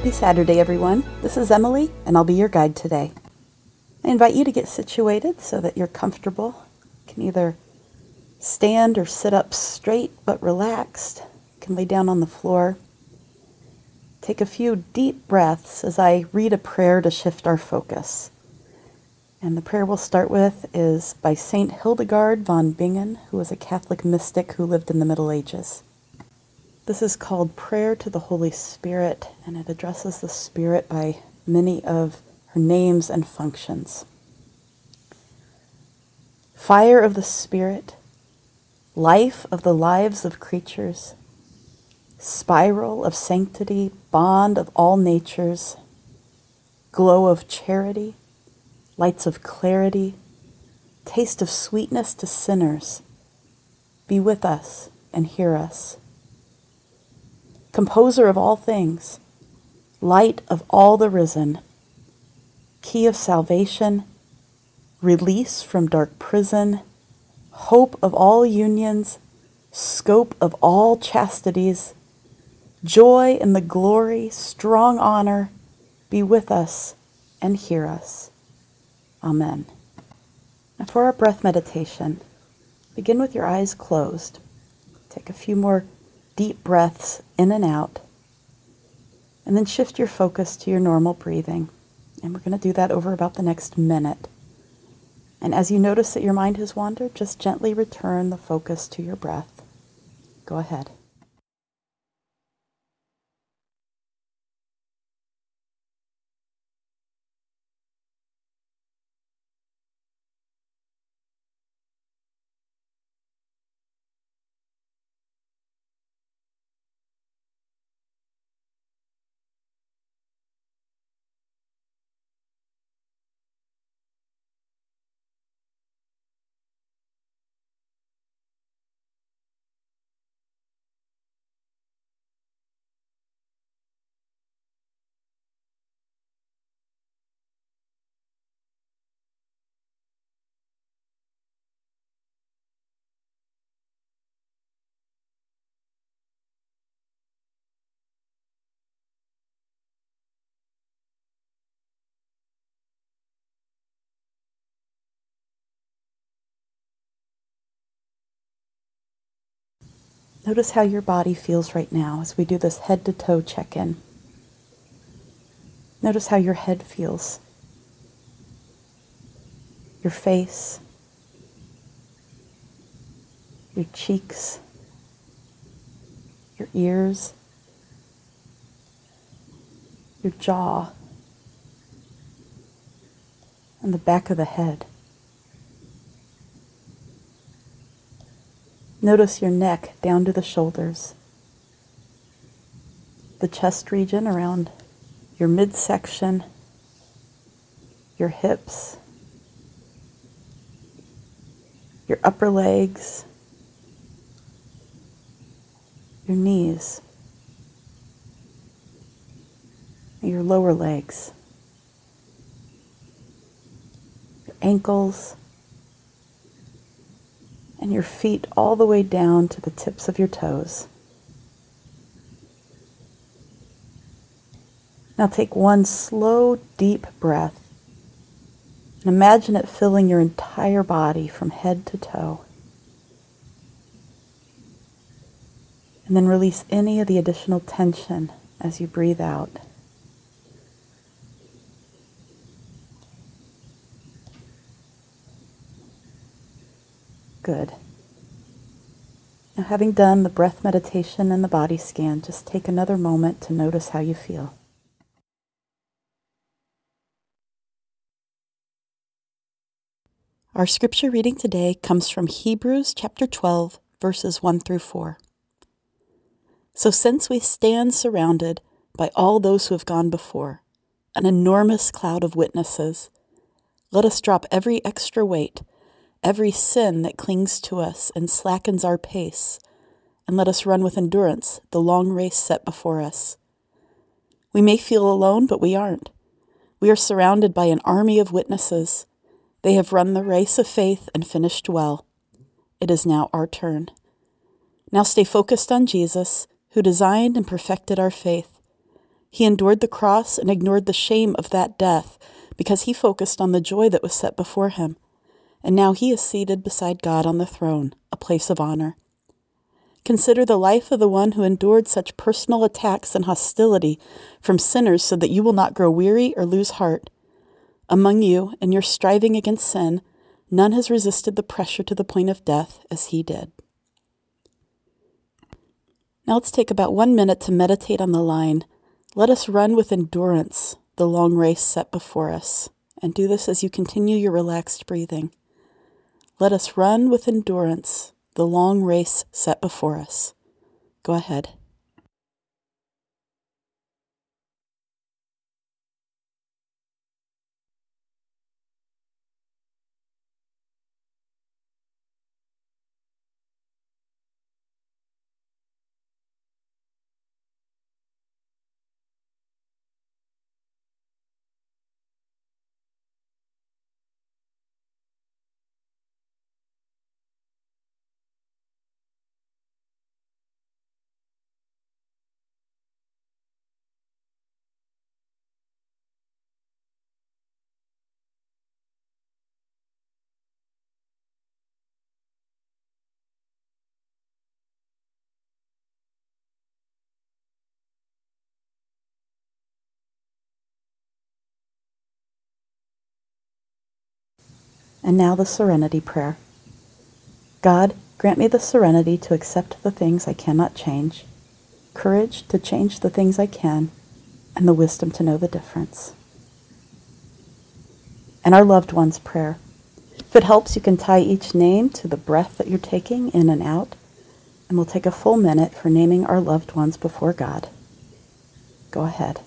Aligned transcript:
Happy 0.00 0.12
Saturday, 0.12 0.58
everyone. 0.58 1.04
This 1.20 1.36
is 1.36 1.50
Emily, 1.50 1.90
and 2.06 2.16
I'll 2.16 2.24
be 2.24 2.32
your 2.32 2.48
guide 2.48 2.74
today. 2.74 3.12
I 4.02 4.08
invite 4.08 4.32
you 4.34 4.44
to 4.44 4.50
get 4.50 4.66
situated 4.66 5.42
so 5.42 5.60
that 5.60 5.76
you're 5.76 5.86
comfortable. 5.86 6.64
You 7.06 7.12
can 7.12 7.22
either 7.22 7.58
stand 8.38 8.96
or 8.96 9.04
sit 9.04 9.34
up 9.34 9.52
straight 9.52 10.12
but 10.24 10.42
relaxed. 10.42 11.18
You 11.18 11.60
can 11.60 11.74
lay 11.74 11.84
down 11.84 12.08
on 12.08 12.20
the 12.20 12.26
floor. 12.26 12.78
Take 14.22 14.40
a 14.40 14.46
few 14.46 14.84
deep 14.94 15.28
breaths 15.28 15.84
as 15.84 15.98
I 15.98 16.24
read 16.32 16.54
a 16.54 16.58
prayer 16.58 17.02
to 17.02 17.10
shift 17.10 17.46
our 17.46 17.58
focus. 17.58 18.30
And 19.42 19.54
the 19.54 19.60
prayer 19.60 19.84
we'll 19.84 19.98
start 19.98 20.30
with 20.30 20.64
is 20.72 21.12
by 21.20 21.34
St. 21.34 21.72
Hildegard 21.82 22.46
von 22.46 22.72
Bingen, 22.72 23.18
who 23.30 23.36
was 23.36 23.52
a 23.52 23.56
Catholic 23.56 24.02
mystic 24.02 24.52
who 24.52 24.64
lived 24.64 24.90
in 24.90 24.98
the 24.98 25.04
Middle 25.04 25.30
Ages. 25.30 25.82
This 26.90 27.02
is 27.02 27.14
called 27.14 27.54
Prayer 27.54 27.94
to 27.94 28.10
the 28.10 28.18
Holy 28.18 28.50
Spirit, 28.50 29.28
and 29.46 29.56
it 29.56 29.68
addresses 29.68 30.20
the 30.20 30.28
Spirit 30.28 30.88
by 30.88 31.18
many 31.46 31.84
of 31.84 32.20
her 32.48 32.58
names 32.58 33.08
and 33.08 33.24
functions. 33.24 34.04
Fire 36.56 36.98
of 36.98 37.14
the 37.14 37.22
Spirit, 37.22 37.94
life 38.96 39.46
of 39.52 39.62
the 39.62 39.72
lives 39.72 40.24
of 40.24 40.40
creatures, 40.40 41.14
spiral 42.18 43.04
of 43.04 43.14
sanctity, 43.14 43.92
bond 44.10 44.58
of 44.58 44.68
all 44.74 44.96
natures, 44.96 45.76
glow 46.90 47.26
of 47.26 47.46
charity, 47.46 48.16
lights 48.96 49.26
of 49.26 49.44
clarity, 49.44 50.16
taste 51.04 51.40
of 51.40 51.48
sweetness 51.48 52.14
to 52.14 52.26
sinners, 52.26 53.00
be 54.08 54.18
with 54.18 54.44
us 54.44 54.90
and 55.12 55.28
hear 55.28 55.54
us. 55.54 55.96
Composer 57.72 58.26
of 58.26 58.36
all 58.36 58.56
things, 58.56 59.20
light 60.00 60.42
of 60.48 60.64
all 60.70 60.96
the 60.96 61.10
risen, 61.10 61.60
key 62.82 63.06
of 63.06 63.14
salvation, 63.14 64.04
release 65.00 65.62
from 65.62 65.86
dark 65.86 66.18
prison, 66.18 66.80
hope 67.50 67.98
of 68.02 68.12
all 68.12 68.44
unions, 68.44 69.18
scope 69.70 70.34
of 70.40 70.54
all 70.54 70.96
chastities, 70.98 71.94
joy 72.82 73.38
in 73.40 73.52
the 73.52 73.60
glory, 73.60 74.28
strong 74.30 74.98
honor, 74.98 75.50
be 76.08 76.22
with 76.22 76.50
us 76.50 76.94
and 77.40 77.56
hear 77.56 77.86
us. 77.86 78.30
Amen. 79.22 79.66
And 80.78 80.90
for 80.90 81.04
our 81.04 81.12
breath 81.12 81.44
meditation, 81.44 82.20
begin 82.96 83.20
with 83.20 83.34
your 83.34 83.46
eyes 83.46 83.74
closed. 83.74 84.40
Take 85.08 85.28
a 85.28 85.34
few 85.34 85.54
more 85.54 85.84
deep 86.36 86.62
breaths 86.64 87.22
in 87.38 87.52
and 87.52 87.64
out, 87.64 88.00
and 89.44 89.56
then 89.56 89.64
shift 89.64 89.98
your 89.98 90.08
focus 90.08 90.56
to 90.56 90.70
your 90.70 90.80
normal 90.80 91.14
breathing. 91.14 91.68
And 92.22 92.34
we're 92.34 92.40
going 92.40 92.58
to 92.58 92.68
do 92.68 92.72
that 92.74 92.90
over 92.90 93.12
about 93.12 93.34
the 93.34 93.42
next 93.42 93.78
minute. 93.78 94.28
And 95.40 95.54
as 95.54 95.70
you 95.70 95.78
notice 95.78 96.12
that 96.14 96.22
your 96.22 96.34
mind 96.34 96.58
has 96.58 96.76
wandered, 96.76 97.14
just 97.14 97.40
gently 97.40 97.72
return 97.72 98.30
the 98.30 98.36
focus 98.36 98.86
to 98.88 99.02
your 99.02 99.16
breath. 99.16 99.62
Go 100.44 100.58
ahead. 100.58 100.90
Notice 160.46 160.70
how 160.70 160.82
your 160.82 161.02
body 161.02 161.34
feels 161.34 161.74
right 161.74 161.90
now 161.92 162.20
as 162.22 162.36
we 162.36 162.44
do 162.44 162.56
this 162.56 162.78
head 162.78 163.04
to 163.04 163.12
toe 163.12 163.42
check 163.42 163.76
in. 163.76 163.96
Notice 166.02 166.28
how 166.28 166.38
your 166.38 166.54
head 166.54 166.82
feels, 166.82 167.40
your 170.02 170.10
face, 170.10 170.80
your 173.76 173.84
cheeks, 173.92 174.60
your 176.58 176.68
ears, 176.72 177.34
your 180.22 180.32
jaw, 180.38 180.92
and 183.82 183.92
the 183.92 183.98
back 183.98 184.30
of 184.30 184.38
the 184.38 184.44
head. 184.46 184.86
Notice 189.02 189.40
your 189.40 189.50
neck 189.50 189.94
down 190.02 190.26
to 190.26 190.32
the 190.32 190.42
shoulders, 190.42 191.14
the 193.38 193.48
chest 193.48 193.90
region 193.90 194.26
around 194.26 194.70
your 195.38 195.48
midsection, 195.48 196.44
your 198.18 198.28
hips, 198.28 198.98
your 202.06 202.18
upper 202.22 202.50
legs, 202.50 203.24
your 206.28 206.36
knees, 206.36 207.00
your 210.20 210.42
lower 210.42 210.74
legs, 210.74 211.32
your 214.46 214.56
ankles 214.60 215.36
and 217.90 217.94
your 217.94 218.04
feet 218.04 218.46
all 218.56 218.76
the 218.76 218.86
way 218.86 219.02
down 219.02 219.48
to 219.48 219.60
the 219.60 219.72
tips 219.72 220.08
of 220.08 220.16
your 220.16 220.28
toes. 220.28 220.86
Now 225.18 225.26
take 225.26 225.56
one 225.56 225.84
slow, 225.84 226.60
deep 226.78 227.08
breath 227.18 227.68
and 229.02 229.12
imagine 229.12 229.56
it 229.56 229.68
filling 229.68 230.08
your 230.08 230.20
entire 230.20 230.84
body 230.84 231.26
from 231.26 231.50
head 231.50 231.84
to 231.86 231.98
toe. 231.98 232.44
And 236.06 236.16
then 236.16 236.28
release 236.28 236.64
any 236.70 237.00
of 237.00 237.08
the 237.08 237.18
additional 237.18 237.58
tension 237.58 238.30
as 238.60 238.80
you 238.80 238.86
breathe 238.86 239.20
out. 239.20 239.50
Good. 247.42 247.72
Now, 249.56 249.64
having 249.64 249.92
done 249.92 250.22
the 250.22 250.28
breath 250.28 250.62
meditation 250.62 251.32
and 251.32 251.42
the 251.42 251.48
body 251.48 251.78
scan, 251.78 252.20
just 252.20 252.46
take 252.46 252.68
another 252.68 252.98
moment 252.98 253.40
to 253.42 253.54
notice 253.54 253.90
how 253.90 254.00
you 254.00 254.14
feel. 254.14 254.54
Our 260.54 260.66
scripture 260.66 261.10
reading 261.10 261.36
today 261.36 261.74
comes 261.82 262.10
from 262.10 262.26
Hebrews 262.26 262.92
chapter 262.92 263.26
12, 263.26 263.78
verses 264.02 264.42
1 264.42 264.60
through 264.60 264.80
4. 264.80 265.18
So, 266.74 266.90
since 266.90 267.30
we 267.30 267.38
stand 267.40 267.94
surrounded 267.94 268.60
by 268.98 269.10
all 269.16 269.40
those 269.40 269.68
who 269.68 269.74
have 269.74 269.86
gone 269.86 270.10
before, 270.10 270.62
an 271.14 271.24
enormous 271.24 271.90
cloud 271.90 272.22
of 272.22 272.36
witnesses, 272.36 273.08
let 273.90 274.04
us 274.04 274.20
drop 274.20 274.44
every 274.50 274.84
extra 274.84 275.24
weight 275.24 275.62
every 276.22 276.50
sin 276.50 277.02
that 277.02 277.16
clings 277.16 277.60
to 277.60 277.78
us 277.78 278.12
and 278.14 278.28
slackens 278.28 278.84
our 278.84 278.98
pace, 278.98 279.58
and 280.26 280.36
let 280.36 280.48
us 280.48 280.66
run 280.66 280.82
with 280.82 280.98
endurance 280.98 281.60
the 281.70 281.80
long 281.80 282.10
race 282.10 282.36
set 282.36 282.64
before 282.64 283.00
us. 283.00 283.36
We 284.52 284.62
may 284.62 284.76
feel 284.76 285.10
alone, 285.10 285.46
but 285.46 285.60
we 285.60 285.74
aren't. 285.74 286.10
We 286.80 286.90
are 286.90 286.96
surrounded 286.96 287.54
by 287.54 287.66
an 287.66 287.80
army 287.84 288.18
of 288.18 288.32
witnesses. 288.32 289.06
They 289.62 289.74
have 289.74 289.92
run 289.92 290.14
the 290.14 290.24
race 290.24 290.58
of 290.58 290.66
faith 290.66 291.08
and 291.14 291.26
finished 291.26 291.68
well. 291.68 292.06
It 292.80 292.90
is 292.90 293.04
now 293.04 293.28
our 293.32 293.46
turn. 293.46 293.88
Now 294.90 295.02
stay 295.02 295.24
focused 295.24 295.70
on 295.70 295.86
Jesus, 295.86 296.46
who 296.70 296.82
designed 296.82 297.36
and 297.36 297.46
perfected 297.46 297.98
our 297.98 298.10
faith. 298.10 298.60
He 299.30 299.44
endured 299.44 299.80
the 299.80 299.88
cross 299.88 300.38
and 300.38 300.50
ignored 300.50 300.86
the 300.86 300.92
shame 300.92 301.36
of 301.38 301.50
that 301.50 301.78
death 301.78 302.18
because 302.56 302.82
he 302.82 302.92
focused 302.92 303.40
on 303.40 303.52
the 303.52 303.60
joy 303.60 303.88
that 303.88 304.02
was 304.02 304.14
set 304.14 304.36
before 304.36 304.70
him. 304.70 304.96
And 305.62 305.76
now 305.76 305.92
he 305.92 306.10
is 306.10 306.20
seated 306.20 306.62
beside 306.62 307.02
God 307.02 307.26
on 307.26 307.38
the 307.38 307.46
throne, 307.46 307.94
a 308.10 308.16
place 308.16 308.50
of 308.50 308.60
honor. 308.60 308.96
Consider 310.04 310.44
the 310.44 310.58
life 310.58 310.90
of 310.90 310.98
the 310.98 311.08
one 311.08 311.32
who 311.32 311.42
endured 311.42 311.86
such 311.86 312.16
personal 312.16 312.64
attacks 312.64 313.14
and 313.14 313.26
hostility 313.26 313.98
from 314.40 314.58
sinners 314.58 315.04
so 315.04 315.16
that 315.16 315.30
you 315.30 315.42
will 315.42 315.52
not 315.52 315.74
grow 315.74 315.90
weary 315.90 316.34
or 316.36 316.46
lose 316.46 316.70
heart. 316.70 317.10
Among 317.88 318.22
you, 318.22 318.54
in 318.60 318.72
your 318.72 318.82
striving 318.82 319.36
against 319.36 319.68
sin, 319.68 320.00
none 320.50 320.72
has 320.72 320.90
resisted 320.90 321.36
the 321.36 321.42
pressure 321.42 321.82
to 321.82 321.94
the 321.94 322.04
point 322.04 322.30
of 322.30 322.44
death 322.44 322.84
as 322.90 323.06
he 323.06 323.22
did. 323.22 323.52
Now 326.26 326.34
let's 326.34 326.50
take 326.50 326.70
about 326.70 326.94
one 326.94 327.14
minute 327.14 327.40
to 327.42 327.52
meditate 327.52 328.00
on 328.00 328.12
the 328.12 328.22
line 328.22 328.64
Let 329.16 329.28
us 329.28 329.48
run 329.48 329.74
with 329.74 329.90
endurance 329.90 330.76
the 330.94 331.08
long 331.08 331.34
race 331.34 331.60
set 331.60 331.90
before 331.90 332.30
us, 332.30 332.68
and 333.02 333.12
do 333.12 333.26
this 333.26 333.48
as 333.48 333.62
you 333.62 333.70
continue 333.70 334.16
your 334.16 334.30
relaxed 334.30 334.86
breathing. 334.86 335.32
Let 336.40 336.54
us 336.54 336.74
run 336.74 337.10
with 337.10 337.28
endurance 337.28 338.14
the 338.34 338.46
long 338.46 338.82
race 338.82 339.26
set 339.30 339.60
before 339.60 339.98
us. 339.98 340.32
Go 341.02 341.12
ahead. 341.12 341.50
And 395.02 395.16
now 395.16 395.34
the 395.34 395.46
serenity 395.46 396.00
prayer. 396.00 396.36
God, 397.62 397.94
grant 398.18 398.38
me 398.38 398.46
the 398.46 398.60
serenity 398.60 399.16
to 399.18 399.34
accept 399.34 399.82
the 399.82 399.90
things 399.90 400.28
I 400.28 400.32
cannot 400.32 400.74
change, 400.74 401.24
courage 401.94 402.46
to 402.48 402.58
change 402.58 403.00
the 403.00 403.10
things 403.10 403.38
I 403.38 403.46
can, 403.46 403.90
and 404.56 404.68
the 404.68 404.74
wisdom 404.74 405.10
to 405.12 405.22
know 405.22 405.36
the 405.36 405.48
difference. 405.48 406.12
And 408.44 408.54
our 408.54 408.64
loved 408.64 408.92
ones' 408.92 409.18
prayer. 409.18 409.58
If 410.18 410.36
it 410.36 410.44
helps, 410.44 410.76
you 410.76 410.82
can 410.82 410.96
tie 410.96 411.20
each 411.20 411.54
name 411.54 411.90
to 411.90 412.08
the 412.08 412.16
breath 412.16 412.56
that 412.58 412.68
you're 412.68 412.78
taking 412.78 413.30
in 413.30 413.50
and 413.50 413.62
out, 413.62 413.96
and 414.68 414.78
we'll 414.78 414.86
take 414.86 415.06
a 415.06 415.10
full 415.10 415.36
minute 415.36 415.74
for 415.74 415.90
naming 415.90 416.24
our 416.24 416.40
loved 416.40 416.72
ones 416.72 416.96
before 416.96 417.32
God. 417.32 417.68
Go 418.90 419.02
ahead. 419.02 419.40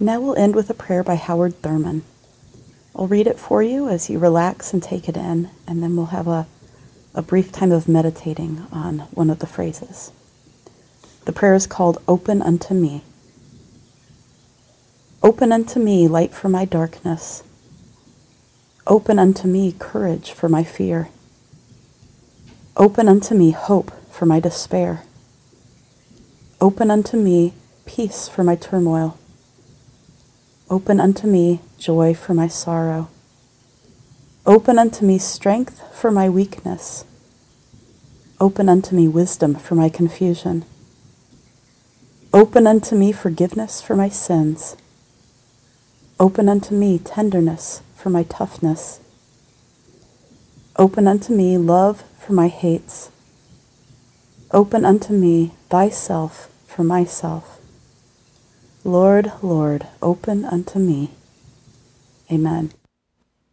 Now 0.00 0.20
we'll 0.20 0.36
end 0.36 0.54
with 0.54 0.70
a 0.70 0.74
prayer 0.74 1.02
by 1.02 1.16
Howard 1.16 1.60
Thurman. 1.60 2.04
I'll 2.94 3.08
read 3.08 3.26
it 3.26 3.38
for 3.38 3.64
you 3.64 3.88
as 3.88 4.08
you 4.08 4.20
relax 4.20 4.72
and 4.72 4.80
take 4.80 5.08
it 5.08 5.16
in, 5.16 5.50
and 5.66 5.82
then 5.82 5.96
we'll 5.96 6.06
have 6.06 6.28
a, 6.28 6.46
a 7.14 7.22
brief 7.22 7.50
time 7.50 7.72
of 7.72 7.88
meditating 7.88 8.64
on 8.70 9.00
one 9.10 9.28
of 9.28 9.40
the 9.40 9.46
phrases. 9.46 10.12
The 11.24 11.32
prayer 11.32 11.54
is 11.54 11.66
called 11.66 11.98
Open 12.06 12.40
Unto 12.42 12.74
Me. 12.74 13.02
Open 15.20 15.50
unto 15.50 15.80
me 15.80 16.06
light 16.06 16.32
for 16.32 16.48
my 16.48 16.64
darkness. 16.64 17.42
Open 18.86 19.18
unto 19.18 19.48
me 19.48 19.74
courage 19.76 20.30
for 20.30 20.48
my 20.48 20.62
fear. 20.62 21.08
Open 22.76 23.08
unto 23.08 23.34
me 23.34 23.50
hope 23.50 23.90
for 24.12 24.26
my 24.26 24.38
despair. 24.38 25.02
Open 26.60 26.88
unto 26.88 27.16
me 27.16 27.52
peace 27.84 28.28
for 28.28 28.44
my 28.44 28.54
turmoil. 28.54 29.18
Open 30.70 31.00
unto 31.00 31.26
me 31.26 31.60
joy 31.78 32.12
for 32.12 32.34
my 32.34 32.46
sorrow. 32.46 33.08
Open 34.44 34.78
unto 34.78 35.02
me 35.02 35.16
strength 35.16 35.82
for 35.94 36.10
my 36.10 36.28
weakness. 36.28 37.06
Open 38.38 38.68
unto 38.68 38.94
me 38.94 39.08
wisdom 39.08 39.54
for 39.54 39.74
my 39.74 39.88
confusion. 39.88 40.66
Open 42.34 42.66
unto 42.66 42.94
me 42.94 43.12
forgiveness 43.12 43.80
for 43.80 43.96
my 43.96 44.10
sins. 44.10 44.76
Open 46.20 46.50
unto 46.50 46.74
me 46.74 46.98
tenderness 46.98 47.80
for 47.96 48.10
my 48.10 48.24
toughness. 48.24 49.00
Open 50.76 51.08
unto 51.08 51.32
me 51.32 51.56
love 51.56 52.04
for 52.18 52.34
my 52.34 52.48
hates. 52.48 53.10
Open 54.50 54.84
unto 54.84 55.14
me 55.14 55.54
thyself 55.70 56.50
for 56.66 56.84
myself. 56.84 57.57
Lord, 58.88 59.32
Lord, 59.42 59.86
open 60.00 60.46
unto 60.46 60.78
me. 60.78 61.10
Amen. 62.32 62.72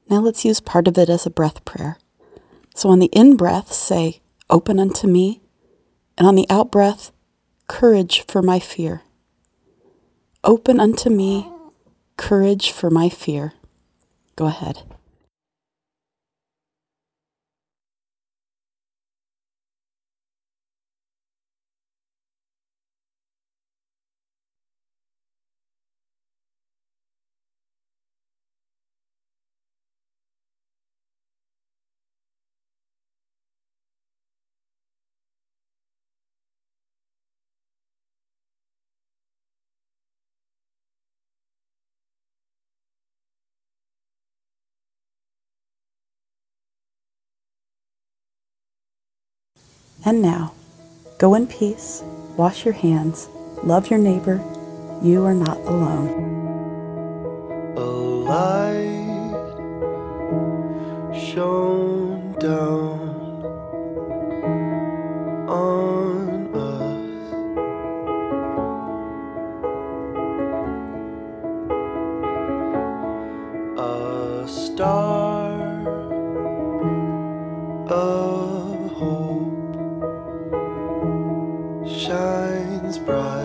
Now 0.10 0.20
let's 0.22 0.46
use 0.46 0.60
part 0.60 0.88
of 0.88 0.98
it 0.98 1.10
as 1.10 1.25
a 1.25 1.30
breath 1.30 1.65
prayer. 1.65 1.98
So 2.74 2.89
on 2.89 3.00
the 3.00 3.08
in 3.08 3.36
breath, 3.36 3.74
say, 3.74 4.22
Open 4.50 4.80
unto 4.80 5.08
me. 5.08 5.42
And 6.18 6.25
on 6.25 6.36
the 6.36 6.50
out 6.50 6.72
breath, 6.72 7.12
Courage 7.68 8.25
for 8.27 8.42
my 8.42 8.60
fear. 8.60 9.01
Open 10.44 10.80
unto 10.80 11.10
me, 11.10 11.51
courage 12.15 12.72
for 12.72 12.92
my 12.92 13.10
fear. 13.10 13.54
Go 14.36 14.46
ahead. 14.46 14.84
And 50.08 50.22
now, 50.22 50.54
go 51.18 51.34
in 51.34 51.48
peace, 51.48 52.04
wash 52.38 52.64
your 52.64 52.76
hands, 52.76 53.28
love 53.64 53.90
your 53.90 53.98
neighbor, 53.98 54.40
You 55.02 55.26
are 55.26 55.34
not 55.34 55.58
alone. 55.58 56.10
A 57.76 57.82
light 57.82 58.86
shone 61.14 62.34
down 62.40 63.00
on 65.50 66.56
us. 66.56 67.32
A 73.78 74.48
star 74.48 75.52
of 77.90 78.92
hope 78.94 79.45
bright. 82.98 83.45